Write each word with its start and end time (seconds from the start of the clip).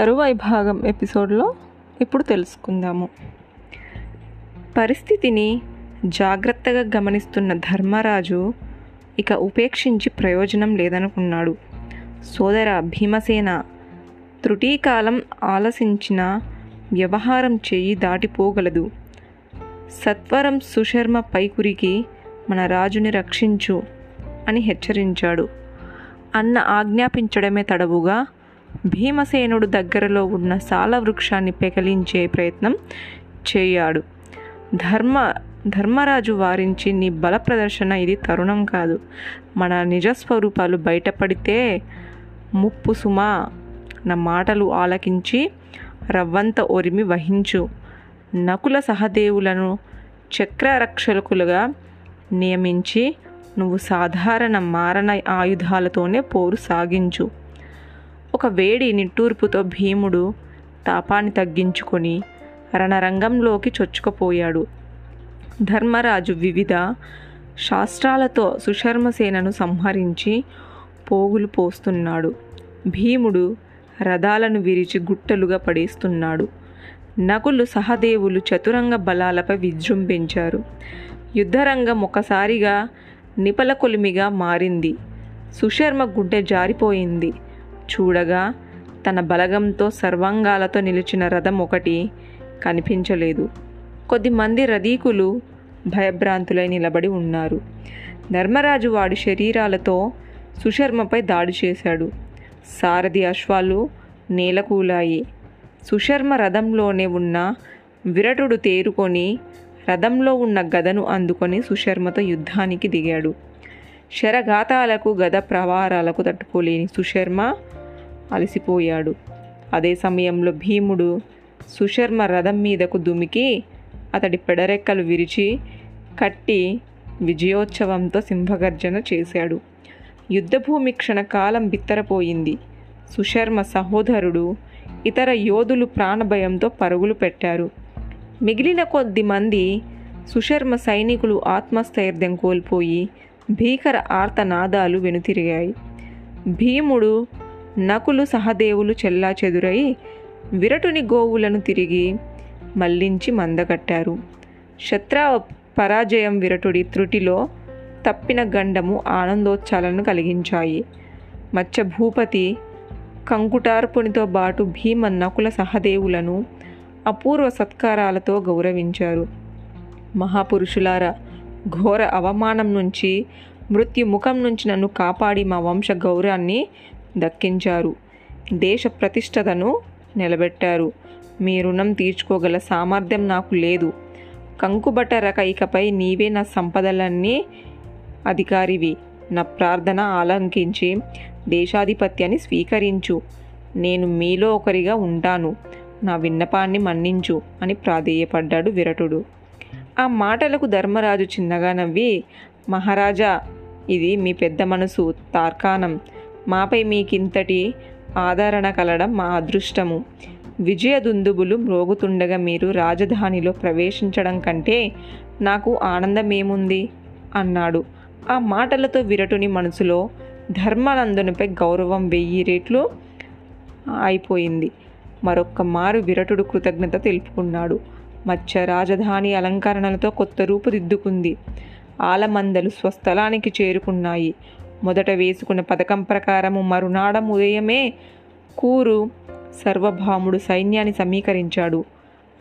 తరువాయి 0.00 0.32
భాగం 0.32 0.86
ఎపిసోడ్లో 0.86 1.54
ఇప్పుడు 2.00 2.22
తెలుసుకుందాము. 2.22 3.08
పరిస్థితిని 4.76 5.60
జాగ్రత్తగా 6.06 6.90
గమనిస్తున్న 6.96 7.52
ధర్మరాజు 7.52 8.54
ఇక 9.18 9.32
ఉపేక్షించి 9.32 10.10
ప్రయోజనం 10.10 10.76
లేదనుకున్నాడు. 10.76 11.56
సోదర 12.24 12.80
భీమసేన 12.80 13.62
త్రుటీకాలం 14.42 15.22
ఆలసించిన 15.44 16.40
వ్యవహారం 16.92 17.56
చెయ్యి 17.56 17.94
దాటిపోగలదు. 17.94 18.90
సత్వరం 20.02 20.60
సుశర్మ 20.60 21.20
పైకురికి 21.20 22.04
మన 22.50 22.66
రాజుని 22.66 23.10
రక్షించు 23.10 23.82
అని 24.48 24.60
హెచ్చరించాడు. 24.60 25.48
అన్న 26.34 26.58
ఆజ్ఞాపించడమే 26.58 27.62
తడవుగా 27.62 28.26
భీమసేనుడు 28.86 29.66
దగ్గరలో 29.66 30.24
ఉన్న 30.24 30.58
సాల 30.58 30.98
వృక్షాన్ని 30.98 31.50
పెకలించే 31.50 32.26
ప్రయత్నం 32.26 32.76
చేయాడు. 33.56 34.02
ధర్మ 34.74 35.32
ధర్మరాజు 35.66 36.32
వారించి 36.32 36.92
నీ 36.92 37.10
బల 37.10 37.36
ప్రదర్శన 37.36 37.92
ఇది 37.92 38.16
తరుణం 38.16 38.64
కాదు. 38.64 39.00
మన 39.56 39.82
నిజస్వరూపాలు 39.82 40.76
బయటపడితే 40.76 41.82
ముప్పు 42.54 42.92
సుమా 42.92 43.46
నా 44.06 44.14
మాటలు 44.14 44.72
ఆలకించి 44.72 45.50
రవ్వంత 46.10 46.60
ఒరిమి 46.60 47.02
వహించు. 47.02 47.68
నకుల 48.34 48.80
సహదేవులను 48.80 49.78
చక్రరక్షకులుగా 50.42 51.74
నియమించి 52.32 53.16
నువ్వు 53.58 53.76
సాధారణ 53.76 54.58
మారణ 54.58 55.20
ఆయుధాలతోనే 55.28 56.20
పోరు 56.20 56.56
సాగించు. 56.56 57.39
ఒక 58.34 58.46
వేడి 58.46 58.92
నిట్టూర్పుతో 58.92 59.62
భీముడు 59.62 60.34
తాపాన్ని 60.86 61.30
తగ్గించుకొని 61.30 62.22
రణరంగంలోకి 62.76 63.72
చొచ్చుకుపోయాడు. 63.80 64.66
ధర్మరాజు 65.62 66.32
వివిధ 66.32 66.72
శాస్త్రాలతో 67.58 68.58
సుశర్మసేనను 68.62 69.50
సంహరించి 69.50 70.44
పోగులు 71.12 71.46
పోస్తున్నాడు. 71.46 72.34
భీముడు 72.86 73.56
రథాలను 74.02 74.60
విరిచి 74.60 75.00
గుట్టలుగా 75.00 75.56
పడేస్తున్నాడు. 75.56 76.48
నకులు 77.18 77.64
సహదేవులు 77.64 78.38
చతురంగ 78.38 78.94
బలాలపై 78.94 79.56
విజృంభించారు. 79.56 80.64
యుద్ధరంగం 81.36 82.00
ఒకసారిగా 82.00 82.88
నిపల 83.38 83.72
కొలిమిగా 83.72 84.28
మారింది. 84.28 84.96
సుశర్మ 85.52 86.04
గుడ్డ 86.04 86.38
జారిపోయింది. 86.38 87.32
చూడగా 87.92 88.54
తన 89.08 89.20
బలగంతో 89.20 89.90
సర్వాంగాలతో 89.90 90.80
నిలిచిన 90.80 91.28
రథం 91.28 91.58
ఒకటి 91.58 92.10
కనిపించలేదు. 92.62 93.48
కొద్దిమంది 94.08 94.66
రథీకులు 94.66 95.40
భయభ్రాంతులై 95.86 96.66
నిలబడి 96.66 97.08
ఉన్నారు. 97.08 97.60
ధర్మరాజు 98.32 98.88
వాడి 98.88 99.16
శరీరాలతో 99.16 100.12
సుశర్మపై 100.64 101.20
దాడి 101.20 101.52
చేశాడు. 101.64 102.10
సారథి 102.82 103.24
అశ్వాలు 103.24 103.88
నేలకూలాయి. 104.30 105.24
సుశర్మ 105.90 106.34
రథంలోనే 106.34 107.06
ఉన్న 107.06 107.54
విరటుడు 108.06 108.56
తేరుకొని 108.56 109.38
రథంలో 109.90 110.34
ఉన్న 110.34 110.60
గదను 110.60 111.06
అందుకొని 111.06 111.62
సుశర్మతో 111.62 112.22
యుద్ధానికి 112.22 112.88
దిగాడు. 112.88 113.34
శరఘాతాలకు 114.12 115.08
గద 115.08 115.32
ప్రవారాలకు 115.32 116.22
తట్టుకోలేని 116.22 116.86
సుశర్మ 116.86 117.54
అలసిపోయాడు. 118.32 119.14
అదే 119.74 119.94
సమయంలో 119.94 120.52
భీముడు 120.52 121.20
సుశర్మ 121.68 122.22
రథం 122.22 122.62
మీదకు 122.62 122.98
దుమికి 122.98 123.64
అతడి 124.14 124.36
పెడరెక్కలు 124.36 125.02
విరిచి 125.02 125.58
కట్టి 126.18 126.80
విజయోత్సవంతో 127.22 128.20
సింహగర్జన 128.20 129.02
చేశాడు. 129.12 129.60
యుద్ధభూమి 130.30 130.92
క్షణకాలం 130.92 131.68
బిత్తరపోయింది. 131.68 132.58
సుశర్మ 133.16 133.62
సహోదరుడు 133.62 134.56
ఇతర 135.06 135.30
యోధులు 135.30 135.86
ప్రాణభయంతో 135.86 136.68
పరుగులు 136.68 137.14
పెట్టారు. 137.14 137.70
మిగిలిన 138.42 138.82
కొద్ది 138.82 139.22
మంది 139.22 139.80
సుశర్మ 140.28 140.76
సైనికులు 140.76 141.42
ఆత్మస్థైర్యం 141.46 142.36
కోల్పోయి 142.36 143.08
భీకర 143.50 144.02
ఆర్తనాదాలు 144.10 144.98
వెనుతిరిగాయి. 144.98 145.74
భీముడు 146.48 147.26
నకులు 147.80 148.24
సహదేవులు 148.24 148.92
చెల్లా 148.92 149.34
చెదురై 149.44 149.96
విరటుని 150.52 151.02
గోవులను 151.02 151.60
తిరిగి 151.60 152.16
మళ్ళించి 152.76 153.30
మందగట్టారు 153.30 154.18
శత్ర 154.80 155.40
పరాజయం 155.78 156.38
విరటుడి 156.38 156.82
త్రుటిలో 156.82 157.48
తప్పిన 158.08 158.42
గండము 158.42 159.02
ఆనందోత్సాలను 159.06 160.04
కలిగించాయి. 160.04 160.84
మత్స్య 161.54 161.82
భూపతి 161.82 162.56
కంకుటార్పునితో 163.28 164.26
బాటు 164.26 164.62
భీమ 164.62 165.08
నకుల 165.08 165.48
సహదేవులను 165.48 166.44
అపూర్వ 167.06 167.48
సత్కారాలతో 167.48 168.38
గౌరవించారు. 168.38 169.26
మహాపురుషులారా 170.16 171.14
ఘోర 171.68 172.02
అవమానం 172.02 172.74
నుంచి 172.74 173.26
మృత్యు 173.70 174.06
ముఖం 174.06 174.42
నుంచి 174.42 174.68
నన్ను 174.68 174.88
కాపాడి 174.88 175.44
మా 175.44 175.58
వంశ 175.58 175.90
గౌరవాన్ని 175.92 176.68
దక్కించారు. 177.18 177.96
దేశ 178.52 178.86
ప్రతిష్టతను 178.86 179.80
నిలబెట్టారు. 180.16 180.92
మీ 181.40 181.62
రుణం 181.62 181.92
తీర్చుకోగల 181.92 182.58
సామర్థ్యం 182.58 183.28
నాకు 183.28 183.54
లేదు. 183.54 183.92
కంకుబట్ట 184.60 185.14
రక 185.14 185.38
ఇకపై 185.38 185.90
నీవే 185.90 186.28
నా 186.28 186.42
సంపదలన్నీ 186.42 187.44
అధికారివి. 188.26 188.96
నా 189.32 189.42
ప్రార్థన 189.42 190.00
ఆలంకించి 190.00 190.96
దేశాధిపత్యాన్ని 191.48 192.38
స్వీకరించు. 192.38 193.22
నేను 193.76 194.06
మీలో 194.06 194.54
ఒకరిగా 194.54 194.94
ఉంటాను. 194.94 195.56
నా 196.04 196.16
విన్నపాన్ని 196.16 196.78
మన్నించు 196.78 197.42
అని 197.62 197.74
ప్రాధేయపడ్డాడు 197.74 198.70
విరటుడు. 198.70 199.24
ఆ 199.98 200.06
మాటలకు 200.06 200.66
ధర్మరాజు 200.66 201.22
చిన్నగా 201.22 201.72
నవ్వి 201.72 202.24
మహారాజా 202.68 203.40
ఇది 203.90 204.16
మీ 204.16 204.32
పెద్ద 204.32 204.62
మనసు 204.62 205.14
తార్కాణం. 205.34 206.00
మాపై 206.48 206.82
మీకింతటి 206.82 207.74
ఆదరణ 208.18 208.70
కలడం 208.70 209.12
మా 209.12 209.24
అదృష్టము. 209.24 210.04
విజయ 210.60 211.00
దుందుబులు 211.00 211.56
మ్రోగుతుండగా 211.56 212.36
మీరు 212.36 212.70
రాజధానిలో 212.70 213.52
ప్రవేశించడం 213.52 214.40
కంటే 214.40 214.92
నాకు 215.40 215.80
ఆనందమేముంది? 215.82 216.88
అన్నాడు. 217.34 217.84
ఆ 218.30 218.38
మాటలతో 218.38 219.00
విరటుని 219.00 219.46
మనసులో 219.46 220.10
ధర్మానందునిపై 220.50 221.46
గౌరవం 221.46 222.08
వెయ్యి 222.08 222.42
రేట్లు 222.42 222.90
అయిపోయింది. 224.04 224.70
మరొక్క 225.24 225.62
మారు 225.62 225.98
విరటుడు 225.98 226.42
కృతజ్ఞత 226.42 227.02
తెలుపుకున్నాడు. 227.02 227.80
మత్స్య 228.26 228.64
రాజధాని 228.64 229.34
అలంకరణలతో 229.34 230.10
కొత్త 230.10 230.42
రూపుదిద్దుకుంది. 230.42 231.36
ఆలమందలు 232.00 232.68
స్వస్థలానికి 232.68 233.52
చేరుకున్నాయి. 233.62 234.34
మొదట 234.84 235.10
వేసుకున్న 235.10 235.60
పథకం 235.60 236.02
ప్రకారము 236.02 236.60
మరునాడం 236.60 237.28
ఉదయమే 237.28 237.92
కూరు 238.58 239.10
సర్వభాముడు 239.64 240.38
సైన్యాన్ని 240.38 240.92
సమీకరించాడు. 240.92 241.84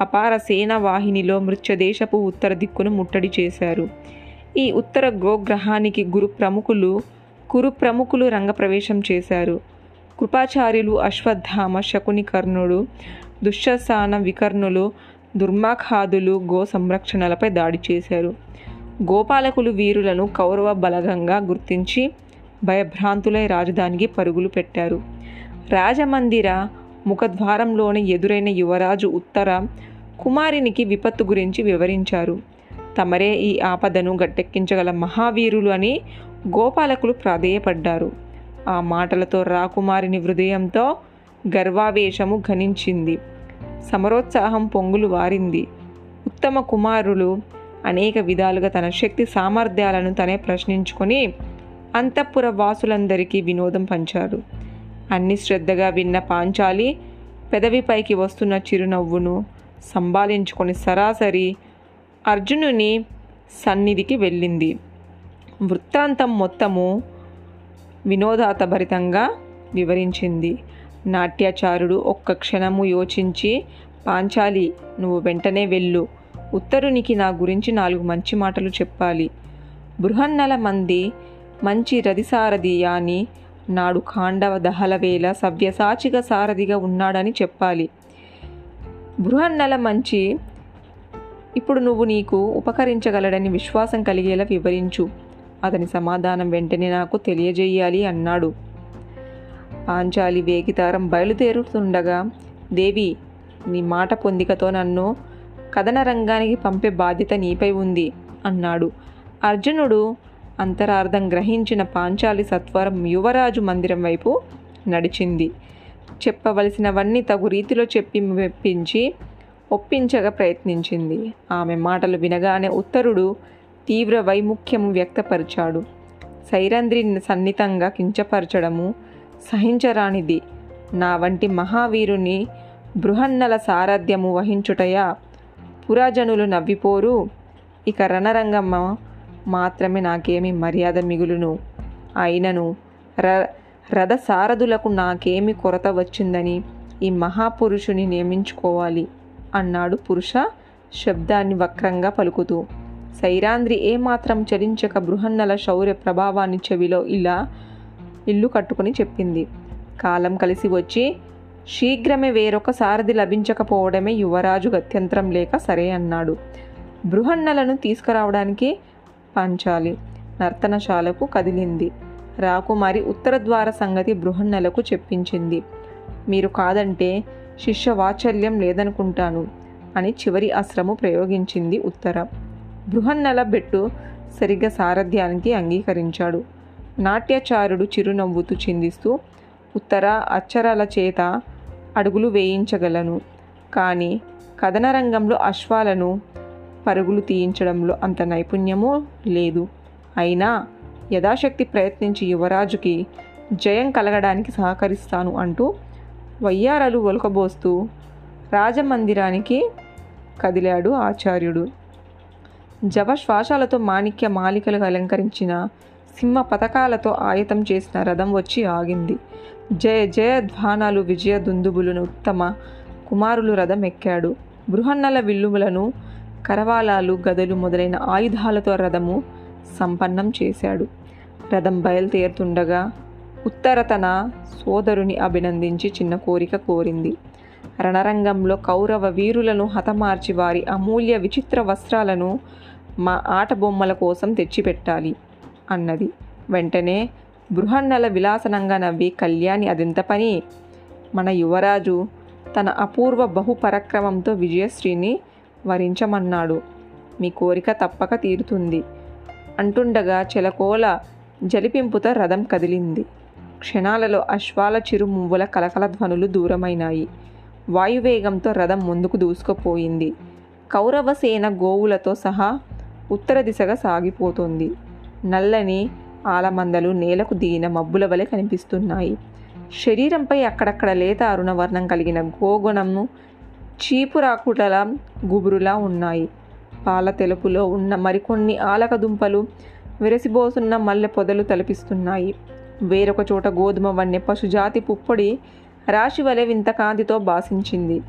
అపార 0.01 0.37
సేనా 0.37 0.77
వాహినిలో 0.77 1.39
మృత్యదేశపు 1.39 2.17
ఉత్తర 2.17 2.53
దిక్కును 2.53 2.91
ముట్టడి 2.91 3.31
చేశారు. 3.39 3.89
ఈ 4.57 4.71
ఉత్తర 4.71 5.09
గోగ్రహానికి 5.09 6.05
గురు 6.05 6.27
ప్రముఖులు 6.27 7.01
కురు 7.49 7.69
ప్రముఖులు 7.69 8.25
రంగప్రవేశం 8.25 9.01
చేశారు. 9.11 9.59
కృపాచార్యులు 10.19 10.99
అశ్వత్థామ 10.99 11.79
శకుని 11.79 12.23
కర్ణుడు 12.23 12.87
దుశ్శసాన 13.43 14.17
వికర్ణులు 14.17 14.91
దుర్మాఖాదులు 15.37 16.41
గో 16.51 16.65
సంరక్షణలపై 16.65 17.49
దాడి 17.49 17.79
చేశారు. 17.91 18.33
గోపాలకులు 19.03 19.71
వీరులను 19.71 20.27
కౌరవ 20.27 20.73
బలగంగా 20.73 21.37
గుర్తించి 21.37 22.11
భయభ్రాంతులై 22.63 23.47
రాజధానికి 23.47 24.05
పరుగులు 24.05 24.47
పెట్టారు. 24.47 25.01
రాజమందిర 25.69 26.67
ముఖద్వారంలోని 27.07 28.09
ఎదురైన 28.09 28.49
యువరాజు 28.49 29.07
ఉత్తర 29.07 29.65
కుమారునికి 30.19 30.83
విపత్తు 30.83 31.23
గురించి 31.23 31.61
వివరించారు. 31.61 32.39
తమరే 32.97 33.33
ఈ 33.33 33.59
ఆపదను 33.59 34.17
గట్టెక్కించగల 34.23 34.91
మహావీరులు 34.91 35.69
అని 35.69 36.01
గోపాలకులు 36.47 37.13
ప్రాధేయపడ్డారు. 37.13 38.11
ఆ 38.69 38.81
మాటలతో 38.81 39.43
రాకుమారిని 39.43 40.17
హృదయంతో 40.17 40.97
గర్వావేశము 41.55 42.43
ఘనించింది. 42.49 43.17
సమరోత్సాహం 43.91 44.67
పొంగులు 44.67 45.07
వారింది. 45.07 45.67
ఉత్తమ 46.27 46.59
కుమారులు 46.59 47.37
అనేక 47.85 48.17
విధాలుగా 48.17 48.67
తన 48.67 48.89
శక్తి 48.89 49.25
సామర్థ్యాలను 49.25 50.13
తనే 50.13 50.37
ప్రశ్నించుకొని 50.37 51.33
అంతఃపుర 51.95 52.47
వాసులందరికీ 52.47 53.41
వినోదం 53.41 53.83
పంచారు 53.83 54.41
అన్ని 55.11 55.35
శ్రద్ధగా 55.37 55.89
విన్న 55.89 56.19
పాంచాలి 56.19 56.97
పెదవిపైకి 57.53 58.13
వస్తున్న 58.13 58.53
చిరునవ్వును 58.53 59.45
సంభాళించుకొని 59.95 60.73
సరాసరి 60.73 61.55
అర్జునుని 62.27 63.05
సన్నిధికి 63.65 64.15
వెళ్ళింది. 64.15 64.77
వృత్తాంతం 65.61 66.39
మొత్తము 66.39 67.03
వినోదాతభరితంగా 68.05 69.29
వివరించింది. 69.73 70.57
నాట్యాచారుడు 71.07 71.95
ఒక్క 71.95 72.31
క్షణము 72.31 72.85
యోచించి 72.85 73.63
పాంచాలి 74.07 74.73
నువ్వు 74.99 75.19
వెంటనే 75.19 75.65
వెళ్ళు. 75.65 76.07
ఉత్తరునికి 76.53 77.15
నా 77.15 77.27
గురించి 77.27 77.71
నాలుగు 77.71 78.03
మంచి 78.03 78.35
మాటలు 78.35 78.69
చెప్పాలి. 78.69 79.29
బృహన్నల 80.01 80.55
మంది 80.55 81.11
మంచి 81.63 82.01
రథిసారథి 82.01 82.85
అని 82.85 83.27
నాడు 83.69 83.99
ఖాండవ 83.99 84.57
దహల 84.57 84.95
వేళ 84.95 85.31
సవ్యసాచిక 85.31 86.19
సారథిగా 86.19 86.77
ఉన్నాడని 86.77 87.33
చెప్పాలి. 87.41 87.89
బృహన్నల 89.19 89.75
మంచి 89.75 90.39
ఇప్పుడు 91.57 91.79
నువ్వు 91.79 92.03
నీకు 92.03 92.51
ఉపకరించగలడని 92.51 93.49
విశ్వాసం 93.49 94.03
కలిగేలా 94.03 94.43
వివరించు. 94.49 95.09
అతని 95.63 95.85
సమాధానం 95.85 96.49
వెంటనే 96.49 96.89
నాకు 96.89 97.17
తెలియజేయాలి 97.17 98.05
అన్నాడు. 98.05 98.53
పాంచాలి 99.87 100.41
వేగితారం 100.41 101.07
బయలుదేరుతుండగా 101.07 102.29
దేవి 102.73 103.15
నీ 103.67 103.81
మాట 103.81 104.13
పొందికతో 104.13 104.69
నన్ను 104.69 105.15
కథన 105.73 106.03
రంగానికి 106.03 106.55
పంపే 106.55 106.89
బాధ్యత 106.89 107.33
నీపై 107.33 107.71
ఉంది 107.71 108.11
అన్నాడు. 108.45 108.91
అర్జునుడు 109.43 110.15
అంతరార్థం 110.59 111.29
గ్రహించిన 111.29 111.83
పాంచాలి 111.83 112.43
సత్వరం 112.43 113.07
యువరాజు 113.07 113.61
మందిరం 113.61 114.03
వైపు 114.03 114.41
నడిచింది. 114.87 115.51
చెప్పవలసినవన్నీ 116.27 117.21
తగు 117.21 117.47
రీతిలో 117.47 117.83
చెప్పి 117.83 118.19
మెప్పించి 118.19 119.13
ఒప్పించగా 119.71 120.29
ప్రయత్నించింది. 120.29 121.33
ఆమె 121.51 121.75
మాటలు 121.75 122.17
వినగానే 122.17 122.67
ఉత్తరుడు 122.67 123.35
తీవ్ర 123.87 124.19
వైముఖ్యము 124.19 124.91
వ్యక్తపరిచాడు. 124.91 125.83
సైరంధ్రి 126.51 127.19
సన్నితంగా 127.19 127.89
కించపరచడము 127.89 128.93
సహించరానిది. 129.51 130.41
నా 130.93 131.17
వంటి 131.17 131.47
మహావీరుని 131.47 132.47
బృహన్నల 132.97 133.57
సారథ్యము 133.57 134.35
వహించుటయా? 134.37 135.15
పురాజనులు 135.89 136.43
నవ్విపోరు. 136.43 137.27
ఇక 137.87 138.01
రణరంగమ్మ 138.01 138.95
మాత్రమే 139.49 140.01
నాకేమి 140.01 140.51
మర్యాద 140.51 140.97
మిగులును. 140.99 141.59
అయినను 142.17 142.75
ర 143.19 143.45
రథ 143.93 144.13
సారథులకు 144.13 144.87
నాకేమి 144.87 145.53
కొరత 145.53 145.87
వచ్చిందని 145.87 146.63
ఈ 147.03 147.09
మహాపురుషుని 147.09 148.05
నియమించుకోవాలి 148.05 149.07
అన్నాడు 149.55 149.95
పురుష 149.95 150.33
శబ్దాన్ని 150.93 151.55
వక్రంగా 151.55 152.09
పలుకుతూ. 152.09 152.65
సైరాంద్రి 153.21 153.77
ఏమాత్రం 153.83 154.45
చలించక 154.53 154.97
బృహన్నల 154.97 155.55
శౌర్య 155.55 155.93
ప్రభావాన్ని 155.93 156.59
చెవిలో 156.71 157.05
ఇలా 157.05 157.37
ఇల్లు 158.27 158.47
కట్టుకుని 158.47 158.91
చెప్పింది. 158.91 159.47
కాలం 160.01 160.35
కలిసి 160.35 160.67
వచ్చి 160.67 161.17
శీఘ్రమే 161.67 162.31
వేరొక 162.31 162.71
సారథి 162.71 163.13
లభించకపోవడమే 163.13 164.13
యువరాజు 164.13 164.69
గత్యంతరం 164.69 165.31
లేక 165.31 165.57
సరే 165.57 165.89
అన్నాడు. 165.89 166.37
బృహన్నలను 167.05 167.77
తీసుకురావడానికి 167.77 168.79
పంచాలి. 169.39 169.97
నర్తనశాలకు 170.41 171.25
కదిలింది. 171.25 171.91
రాకుమారి 172.39 173.01
ఉత్తర 173.01 173.37
ద్వార 173.37 173.69
సంగతి 173.69 174.13
బృహన్నలకు 174.13 174.81
చెప్పించింది. 174.81 175.63
మీరు 176.29 176.47
కాదంటే 176.47 177.23
శిష్య 177.61 177.91
వాత్సల్యం 177.91 178.59
లేదనుకుంటాను 178.59 179.47
అని 179.95 180.09
చివరి 180.09 180.51
అస్త్రము 180.51 180.93
ప్రయోగించింది 180.93 181.79
ఉత్తర. 181.79 182.25
బృహన్నల 182.89 183.43
బెట్టు 183.43 183.89
సరిగ్గా 184.39 184.69
సారథ్యానికి 184.69 185.53
అంగీకరించాడు. 185.53 186.43
నాట్యచారుడు 186.99 187.83
చిరునవ్వుతూ 187.83 188.55
చిందిస్తూ 188.55 189.19
ఉత్తర 189.75 190.05
అచ్చరాల 190.07 190.83
చేత 190.99 191.41
అడుగులు 191.97 192.27
వేయించగలను. 192.27 193.21
కానీ 193.73 194.21
కథన 194.59 194.91
రంగంలో 194.91 195.37
అశ్వాలను 195.37 196.21
పరుగులు 196.87 197.21
తీయించడంలో 197.21 197.97
అంత 198.03 198.21
నైపుణ్యము 198.21 199.07
లేదు. 199.27 199.67
అయినా 200.17 200.67
యథాశక్తి 201.11 201.63
ప్రయత్నించి 201.63 202.27
యువరాజుకి 202.27 203.05
జయం 203.53 203.91
కలగడానికి 203.91 204.51
సహకరిస్తాను 204.51 205.37
అంటూ 205.37 205.75
వయ్యారలు 206.43 206.99
ఒలకబోస్తూ 206.99 207.87
రాజమందిరానికి 208.53 209.71
కదిలాడు 210.41 210.89
ఆచార్యుడు. 210.89 211.67
జవశ్వాసాలతో 212.85 213.77
మాణిక్య 213.77 214.27
మాలికలు 214.27 214.83
అలంకరించిన 214.83 215.67
సింహ 216.19 216.41
పథకాలతో 216.41 217.11
ఆయతం 217.11 217.65
చేసిన 217.71 218.03
రథం 218.03 218.33
వచ్చి 218.33 218.63
ఆగింది. 218.63 219.17
జయ 219.73 220.07
జయ 220.07 220.41
ధ్వానాలు 220.41 221.01
విజయ 221.01 221.39
దుందుబులను 221.39 222.01
ఉత్తమ 222.01 222.53
కుమారులు 223.07 223.53
రథం 223.53 223.85
ఎక్కాడు. 223.85 224.35
బృహన్నల 224.69 225.19
విల్లుములను 225.19 225.93
కరవాలాలు 226.47 227.19
గదలు 227.29 227.55
మొదలైన 227.55 227.95
ఆయుధాలతో 227.95 228.75
రథము 228.75 229.23
సంపన్నం 229.79 230.31
చేశాడు. 230.43 230.87
రథం 231.53 231.81
బయలుదేరుతుండగా 231.81 232.91
ఉత్తర 233.45 233.81
తన 233.81 234.29
సోదరుని 234.65 235.17
అభినందించి 235.17 235.89
చిన్న 235.89 236.15
కోరిక 236.15 236.55
కోరింది. 236.55 237.17
రణరంగంలో 237.81 238.55
కౌరవ 238.55 239.07
వీరులను 239.07 239.65
హతమార్చి 239.65 240.33
వారి 240.33 240.65
అమూల్య 240.65 241.17
విచిత్ర 241.17 241.61
వస్త్రాలను 241.61 242.39
మా 242.99 243.23
ఆట 243.27 243.53
బొమ్మల 243.53 243.93
కోసం 243.93 244.33
తెచ్చిపెట్టాలి 244.33 245.15
అన్నది. 245.71 246.13
వెంటనే 246.49 247.09
బృహన్నల 247.51 248.07
విలాసనంగా 248.07 248.77
నవ్వి 248.77 249.09
కళ్యాణి 249.09 249.67
అదింత 249.67 249.99
పని? 249.99 250.43
మన 251.15 251.29
యువరాజు 251.29 252.07
తన 252.59 252.69
అపూర్వ 252.69 253.25
బహుపరక్రమంతో 253.25 254.33
విజయశ్రీని 254.33 255.19
వరించమన్నాడు. 255.65 256.61
మీ 257.21 257.29
కోరిక 257.29 257.71
తప్పక 257.71 258.15
తీరుతుంది 258.15 258.83
అంటుండగా 259.59 260.21
చెలకోల 260.21 260.99
జలిపింపుతో 261.43 262.13
రథం 262.13 262.43
కదిలింది. 262.43 263.05
క్షణాలలో 263.59 264.25
అశ్వాల 264.29 264.77
చిరుమువ్వుల 264.77 265.45
కలకల 265.45 265.87
ధ్వనులు 265.87 266.27
దూరమైనాయి. 266.27 267.07
వాయువేగంతో 267.69 268.51
రథం 268.51 268.79
ముందుకు 268.79 269.17
దూసుకుపోయింది. 269.17 270.13
కౌరవసేన 270.71 271.49
గోవులతో 271.49 272.15
సహా 272.15 272.59
ఉత్తర 273.11 273.41
దిశగా 273.41 273.75
సాగిపోతుంది. 273.75 274.71
నల్లని 275.25 275.89
ఆలమందలు 276.27 276.89
నేలకు 276.89 277.33
దిగిన 277.33 277.67
మబ్బుల 277.67 278.05
వలె 278.05 278.25
కనిపిస్తున్నాయి. 278.25 279.17
శరీరంపై 279.85 280.43
అక్కడక్కడ 280.43 280.91
లేత 280.91 281.23
అరుణవర్ణం 281.23 281.87
కలిగిన 281.87 282.21
గోగుణము 282.21 283.09
చీపురాకుటల 283.79 284.93
గుబురులా 285.25 285.75
ఉన్నాయి. 285.75 286.29
పాల 286.87 287.09
తెలుపులో 287.09 287.67
ఉన్న 287.67 287.95
మరికొన్ని 287.95 288.57
ఆలక 288.57 288.95
దుంపలు 288.95 289.47
విరసిబోసున్న 290.01 290.77
మల్లె 290.77 291.07
పొదలు 291.07 291.43
తలపిస్తున్నాయి. 291.43 292.35
వేరొక 292.83 293.31
చోట 293.31 293.47
గోధుమ 293.47 293.87
వన్నె 293.87 294.17
పశుజాతి 294.17 294.79
పుప్పొడి 294.79 295.39
రాశి 295.89 296.21
వలె 296.21 296.45
వింత 296.45 296.69
కాంతితో 296.69 297.17
భాసించింది. 297.17 298.01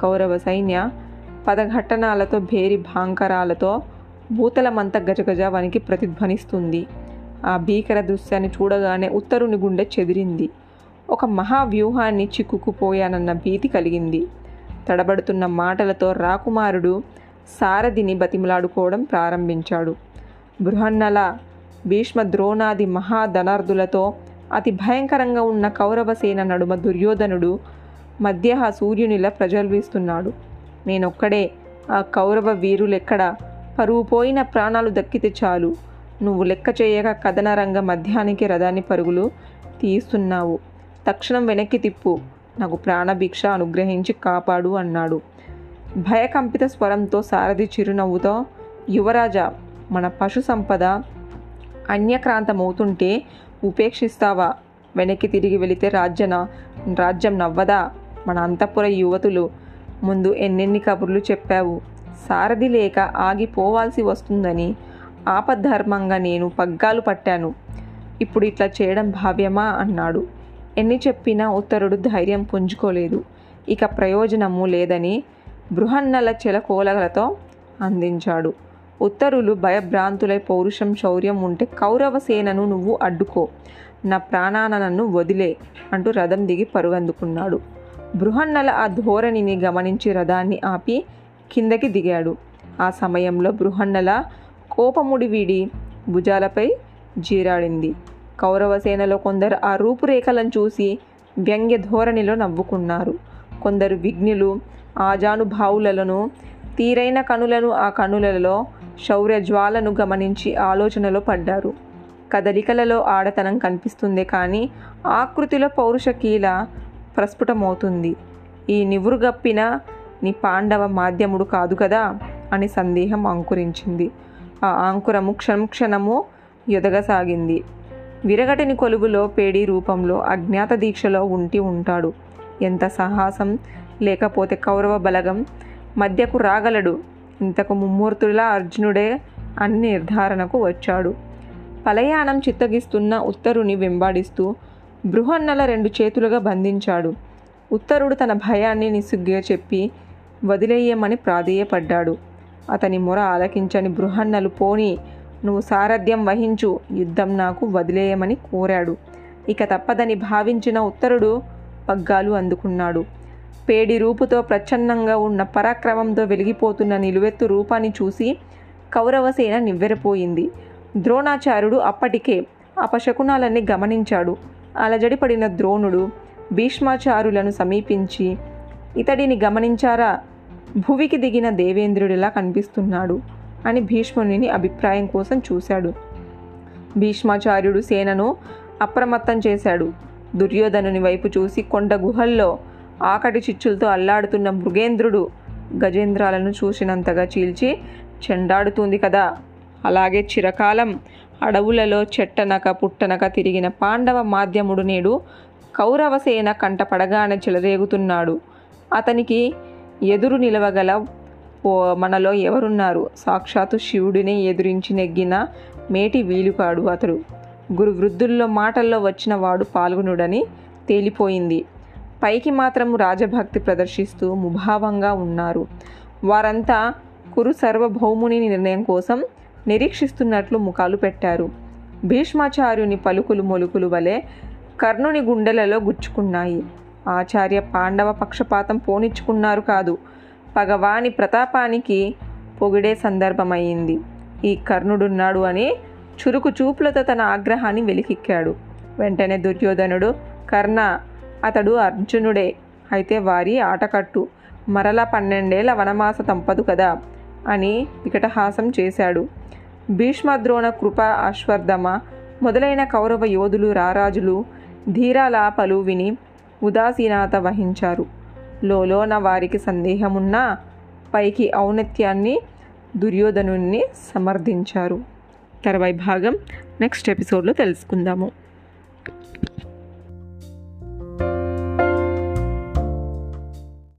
కౌరవ 0.00 0.38
సైన్య 0.38 0.90
పదఘట్టనాలతో 1.48 2.38
భేరి 2.38 2.76
భాంకరాలతో 2.76 3.82
భూతలమంత 4.32 4.96
గజగజ 4.96 5.42
వనికి 5.42 5.78
ప్రతిధ్వనిస్తుంది. 5.78 6.86
ఆ 7.46 7.56
భీకర 7.56 8.00
దృశ్యాన్ని 8.00 8.48
చూడగానే 8.48 9.08
ఉత్తరుని 9.08 9.56
గుండె 9.56 9.86
చెదిరింది. 10.00 10.50
ఒక 11.10 11.24
మహావ్యూహాన్ని 11.24 12.24
చిక్కుకుపోయానన్న 12.24 13.32
భీతి 13.32 13.68
కలిగింది. 13.68 14.26
తడబడుతున్న 14.88 15.46
మాటలతో 15.46 16.12
రాకుమారుడు 16.12 17.02
సారథిని 17.60 18.14
బతిమలాడుకోవడం 18.14 19.02
ప్రారంభించాడు. 19.02 19.94
బృహన్నల 20.60 21.36
భీష్మ 21.86 22.22
ద్రోణాది 22.22 22.86
మహాధనార్థులతో 22.86 24.14
అతి 24.52 24.70
భయంకరంగా 24.70 25.42
ఉన్న 25.42 25.68
కౌరవసేన 25.68 26.42
నడుమ 26.42 26.74
దుర్యోధనుడు 26.74 27.58
మధ్య 28.20 28.72
సూర్యునిలా 28.80 29.28
ప్రజల్విస్తున్నాడు 29.28 30.32
నేనొక్కడే 30.86 31.50
ఆ 31.90 32.00
కౌరవ 32.00 32.50
వీరులెక్కడ? 32.50 33.34
పరువు 33.78 34.02
పోయిన 34.02 34.42
ప్రాణాలు 34.42 34.90
దక్కితే 34.90 35.34
చాలు. 35.44 35.74
నువ్వు 36.22 36.42
లెక్క 36.42 36.82
చేయక 36.82 37.24
కథనరంగ 37.24 37.78
మధ్యానికి 37.78 38.46
రథాన్ని 38.46 38.80
పరుగులు 38.80 39.30
తీస్తున్నావు. 39.80 40.58
తక్షణం 41.08 41.46
వెనక్కి 41.46 41.78
తిప్పు. 41.78 42.20
నాకు 42.60 42.76
ప్రాణభిక్ష 42.76 43.46
అనుగ్రహించి 43.46 44.12
కాపాడు 44.12 44.68
అన్నాడు. 44.68 45.20
భయకంపిత 45.96 46.64
స్వరంతో 46.64 47.22
సారథి 47.22 47.64
చిరునవ్వుతో 47.64 48.44
యువరాజా 48.90 49.54
మన 49.90 50.08
పశు 50.08 50.40
సంపద 50.40 50.84
అన్యక్రాంతమవుతుంటే 51.90 53.22
ఉపేక్షిస్తావా? 53.64 54.54
వెనక్కి 54.96 55.26
తిరిగి 55.26 55.56
వెళితే 55.56 55.88
రాజ్యన 55.88 56.46
రాజ్యం 56.98 57.38
నవ్వదా? 57.38 57.90
మన 58.26 58.38
అంతఃపుర 58.38 58.84
యువతులు 58.84 59.50
ముందు 60.04 60.34
ఎన్నెన్ని 60.34 60.78
కబుర్లు 60.78 61.18
చెప్పావు? 61.18 61.80
సారథి 62.28 62.68
లేక 62.68 62.98
ఆగిపోవాల్సి 62.98 64.02
వస్తుందని 64.02 64.76
ఆపద్ధర్మంగా 65.28 66.18
నేను 66.18 66.48
పగ్గాలు 66.48 67.00
పట్టాను. 67.00 67.54
ఇప్పుడు 68.20 68.44
ఇట్లా 68.44 68.66
చేయడం 68.66 69.10
భావ్యమా? 69.10 69.64
అన్నాడు. 69.64 70.35
ఎన్ని 70.78 71.00
చెప్పినా 71.08 71.50
ఉత్తరుడు 71.50 71.96
ధైర్యం 71.96 72.42
పుంజుకోలేదు. 72.42 73.24
ఇక 73.68 73.84
ప్రయోజనము 73.84 74.66
లేదని 74.66 75.22
బృహన్నల 75.72 76.34
చెలకోలలతో 76.46 77.36
అందించాడు. 77.80 78.52
ఉత్తరులు 79.02 79.52
భయభ్రాంతులై 79.52 80.38
పౌరుషం 80.38 80.94
శౌర్యం 80.94 81.42
ఉంటే 81.42 81.64
కౌరవ 81.64 82.18
సేనను 82.18 82.64
నువ్వు 82.64 82.98
అడ్డుకో. 83.02 83.48
నా 84.04 84.18
ప్రాణాన 84.18 84.78
నన్ను 84.78 85.06
వదిలే 85.06 85.56
అంటూ 85.92 86.10
రథం 86.10 86.46
దిగి 86.46 86.64
పరుగందుకున్నాడు. 86.64 87.60
బృహన్నల 88.16 88.70
ఆ 88.70 88.86
ధోరణిని 88.86 89.56
గమనించి 89.56 90.12
రథాన్ని 90.12 90.60
ఆపి 90.64 91.04
కిందకి 91.52 91.88
దిగాడు. 91.88 92.36
ఆ 92.80 92.90
సమయంలో 92.90 93.50
బృహన్నల 93.50 94.24
కోపముడి 94.70 95.26
వీడి 95.26 95.70
భుజాలపై 96.08 96.76
జీరాడింది. 97.18 97.94
కౌరవ 98.40 98.78
సేనలో 98.78 99.16
కొందరు 99.16 99.56
ఆ 99.64 99.76
రూపురేఖలను 99.76 100.48
చూసి 100.48 100.98
వ్యంగ్య 101.38 101.76
ధోరణిలో 101.76 102.34
నవ్వుకున్నారు. 102.34 103.14
కొందరు 103.62 103.94
విఘ్నులు 103.94 104.60
ఆజానుభావులను 104.98 106.30
తీరైన 106.76 107.20
కనులను 107.20 107.70
ఆ 107.70 107.88
కనులలో 107.88 108.66
శౌర్య 109.08 109.40
జ్వాలను 109.40 109.96
గమనించి 110.00 110.56
ఆలోచనలో 110.56 111.20
పడ్డారు. 111.20 111.72
కదలికలలో 112.32 113.02
ఆడతనం 113.02 113.58
కనిపిస్తుంది 113.58 114.24
కానీ 114.24 114.70
ఆకృతిలో 115.06 115.68
పౌరుష 115.68 116.08
కీల 116.08 116.66
ప్రస్ఫుటమవుతుంది. 117.16 118.16
ఈ 118.70 118.84
నివురుగప్పిన 118.84 119.80
నీ 120.22 120.32
పాండవ 120.32 120.86
మాధ్యముడు 120.86 121.44
కాదు 121.44 121.74
కదా? 121.74 122.18
అని 122.52 122.68
సందేహం 122.68 123.26
అంకురించింది. 123.26 124.10
ఆ 124.64 124.68
అంకురము 124.68 125.32
క్షణము 125.64 126.24
ఎదగసాగింది. 126.68 127.64
విరగటిని 128.26 128.76
కొలువులో 128.76 129.26
పేడి 129.26 129.64
రూపంలో 129.64 130.16
అజ్ఞాత 130.26 130.72
దీక్షలో 130.74 131.24
ఉంటి 131.26 131.58
ఉంటాడు. 131.64 132.10
ఎంత 132.62 132.84
సాహసం! 132.88 133.50
లేకపోతే 134.02 134.54
కౌరవ 134.56 134.98
బలగం 134.98 135.38
మధ్యకు 135.98 136.38
రాగలడు. 136.38 136.94
ఇంతకు 137.40 137.74
ముమ్మూర్తులా 137.74 138.44
అర్జునుడే 138.48 139.08
అని 139.58 139.78
నిర్ధారణకు 139.84 140.64
వచ్చాడు. 140.64 141.12
పలయానం 141.86 142.38
చిత్తగిస్తున్న 142.38 143.18
ఉత్తరుని 143.22 143.74
వెంబాడిస్తూ 143.74 144.44
బృహన్నల 145.06 145.64
రెండు 145.64 145.88
చేతులుగా 145.98 146.38
బంధించాడు. 146.40 147.10
ఉత్తరుడు 147.70 148.14
తన 148.14 148.32
భయాన్ని 148.46 148.90
నిస్సుగ్గా 148.90 149.40
చెప్పి 149.50 149.80
వదిలేయమని 150.44 151.16
ప్రాధేయపడ్డాడు. 151.16 152.14
అతని 152.70 152.98
మొర 152.98 153.18
ఆలకించని 153.34 153.88
బృహన్నలు 153.90 154.50
పోని 154.58 154.90
నువ్వు 155.44 155.60
సారథ్యం 155.60 156.24
వహించు 156.24 156.80
యుద్ధం 156.92 157.36
నాకు 157.36 157.66
వదిలేయమని 157.66 158.34
కోరాడు. 158.34 158.96
ఇక 159.48 159.64
తప్పదని 159.64 160.14
భావించిన 160.14 160.78
ఉత్తరుడు 160.78 161.42
పగ్గాలు 161.88 162.30
అందుకున్నాడు. 162.30 163.04
పేడి 163.68 163.98
రూపుతో 163.98 164.42
ప్రచ్ఛన్నంగా 164.42 165.16
ఉన్న 165.16 165.42
పరాక్రమంతో 165.42 166.24
వెలిగిపోతున్న 166.24 166.96
నిలువెత్తు 166.96 167.46
రూపాన్ని 167.46 167.92
చూసి 168.02 168.38
కౌరవసేన 168.92 169.58
నివ్వెరపోయింది. 169.58 170.50
ద్రోణాచార్యుడు 170.96 171.76
అప్పటికే 171.76 172.46
అపశకునాలన్నీ 172.78 173.66
గమనించాడు. 173.70 174.36
అలజడిపడిన 174.78 175.46
ద్రోణుడు 175.46 176.08
భీష్మాచారులను 176.52 177.50
సమీపించి 177.50 178.36
ఇతడిని 178.96 179.40
గమనించారా? 179.44 180.18
భువికి 180.76 181.16
దిగిన 181.16 181.50
దేవేంద్రుడిలా 181.50 182.28
కనిపిస్తున్నాడు. 182.28 183.20
అని 183.66 183.80
భీష్ముని 183.80 184.48
అభిప్రాయం 184.48 185.06
కోసం 185.06 185.42
చూశాడు. 185.52 185.92
భీష్మాచార్యుడు 186.96 187.80
సేనను 187.80 188.36
అప్రమత్తం 188.82 189.40
చేశాడు. 189.46 189.92
దుర్యోధనుని 190.36 190.98
వైపు 190.98 191.28
చూసి 191.28 191.62
కొండ 191.62 191.94
గుహల్లో 191.94 192.58
ఆకటి 193.02 193.38
చిచ్చులతో 193.38 193.86
అల్లాడుతున్న 193.86 194.50
మృగేంద్రుడు 194.50 195.28
గజేంద్రాలను 195.84 196.50
చూసినంతగా 196.50 197.24
చీల్చి 197.24 197.78
చెండాడుతుంది 198.30 198.98
కదా. 198.98 199.36
అలాగే 199.84 200.20
చిరకాలం 200.20 201.00
అడవులలో 201.42 202.02
చెట్టనక 202.02 202.70
పుట్టనక 202.70 203.26
తిరిగిన 203.26 203.68
పాండవ 203.68 204.22
మాధ్యముడు 204.22 204.82
నేడు 204.82 205.20
కౌరవసేన 205.76 206.52
కంట 206.52 206.82
పడగానే 206.82 207.36
చెలరేగుతున్నాడు. 207.36 208.40
అతనికి 208.94 209.54
ఎదురు 210.02 210.36
నిలవగల 210.36 211.04
పో 211.66 211.94
మనలో 211.94 212.32
ఎవరున్నారు? 212.32 213.10
సాక్షాత్తు 213.16 213.76
శివుడిని 213.76 214.42
ఎదురించి 214.42 214.94
నెగ్గిన 214.94 215.46
మేటి 215.90 216.22
వీలుకాడు 216.22 216.82
అతడు. 216.82 217.20
గురు 217.72 217.90
వృద్ధుల్లో 217.90 218.46
మాటల్లో 218.46 218.98
వచ్చిన 218.98 219.34
వాడు 219.34 219.64
పాల్గొనుడని 219.64 220.44
తేలిపోయింది. 220.88 221.64
పైకి 222.22 222.50
మాత్రం 222.50 222.96
రాజభక్తి 222.96 223.60
ప్రదర్శిస్తూ 223.60 224.34
ముభావంగా 224.34 225.12
ఉన్నారు. 225.12 225.66
వారంతా 226.24 226.94
కురు 227.34 227.52
సర్వభౌముని 227.52 228.48
నిర్ణయం 228.48 228.82
కోసం 228.82 229.24
నిరీక్షిస్తున్నట్లు 229.66 230.58
ముఖాలు 230.58 230.96
పెట్టారు. 230.96 231.50
భీష్మాచార్యుని 232.04 232.96
పలుకులు 232.96 233.42
మొలుకులు 233.42 233.86
వలె 233.86 234.20
కర్ణుని 234.80 235.20
గుండెలలో 235.20 235.76
గుచ్చుకున్నాయి. 235.76 236.62
ఆచార్య 237.08 237.60
పాండవ 237.60 238.12
పక్షపాతం 238.12 238.76
పోనిచ్చుకున్నారు 238.76 239.60
కాదు. 239.60 239.98
పగవాని 240.56 241.08
ప్రతాపానికి 241.08 242.14
పొగిడే 242.62 242.94
సందర్భమైంది 242.94 244.00
ఈ 244.44 244.56
కర్ణుడున్నాడు 244.56 245.40
అని 245.40 245.74
చురుకు 246.20 246.50
చూపులతో 246.50 247.02
తన 247.02 247.20
ఆగ్రహాన్ని 247.20 247.82
వెలికిక్కాడు. 247.82 248.54
వెంటనే 248.98 249.36
దుర్యోధనుడు 249.36 250.14
కర్ణ 250.50 251.00
అతడు 251.44 251.72
అర్జునుడే. 251.72 252.54
అయితే 252.92 253.18
వారి 253.18 253.60
ఆటకట్టు. 253.60 254.28
మరలా 254.68 255.04
పన్నెండేళ్ళ 255.04 255.72
వనమాస 255.72 256.18
తంపదు 256.28 256.62
కదా 256.62 256.98
అని 257.48 257.86
వికటహాసం 258.04 258.72
చేశాడు. 258.80 259.28
భీష్మద్రోణ 259.90 260.68
కృప 260.68 261.00
అశ్వర్ధమ 261.00 262.00
మొదలైన 262.42 262.84
కౌరవ 262.84 263.24
యోధులు 263.24 263.72
రారాజులు 263.72 264.44
ధీరాలాపలు 264.88 265.74
విని 265.74 266.16
ఉదాసీనత 266.62 267.36
వహించారు. 267.36 268.15
లోలోన 268.64 269.16
వారికి 269.16 269.58
సందేహమున్నా 269.58 270.58
పైకి 271.14 271.52
ఔన్నత్యాన్ని 271.56 272.40
దుర్యోధనుణ్ణి 272.96 273.84
సమర్థించారు. 274.14 275.00
తర్వాయి 275.64 275.92
భాగం. 275.92 276.36
నెక్స్ట్ 276.80 277.10
ఎపిసోడ్లో 277.10 277.52
తెలుసుకుందాము. 277.52 278.30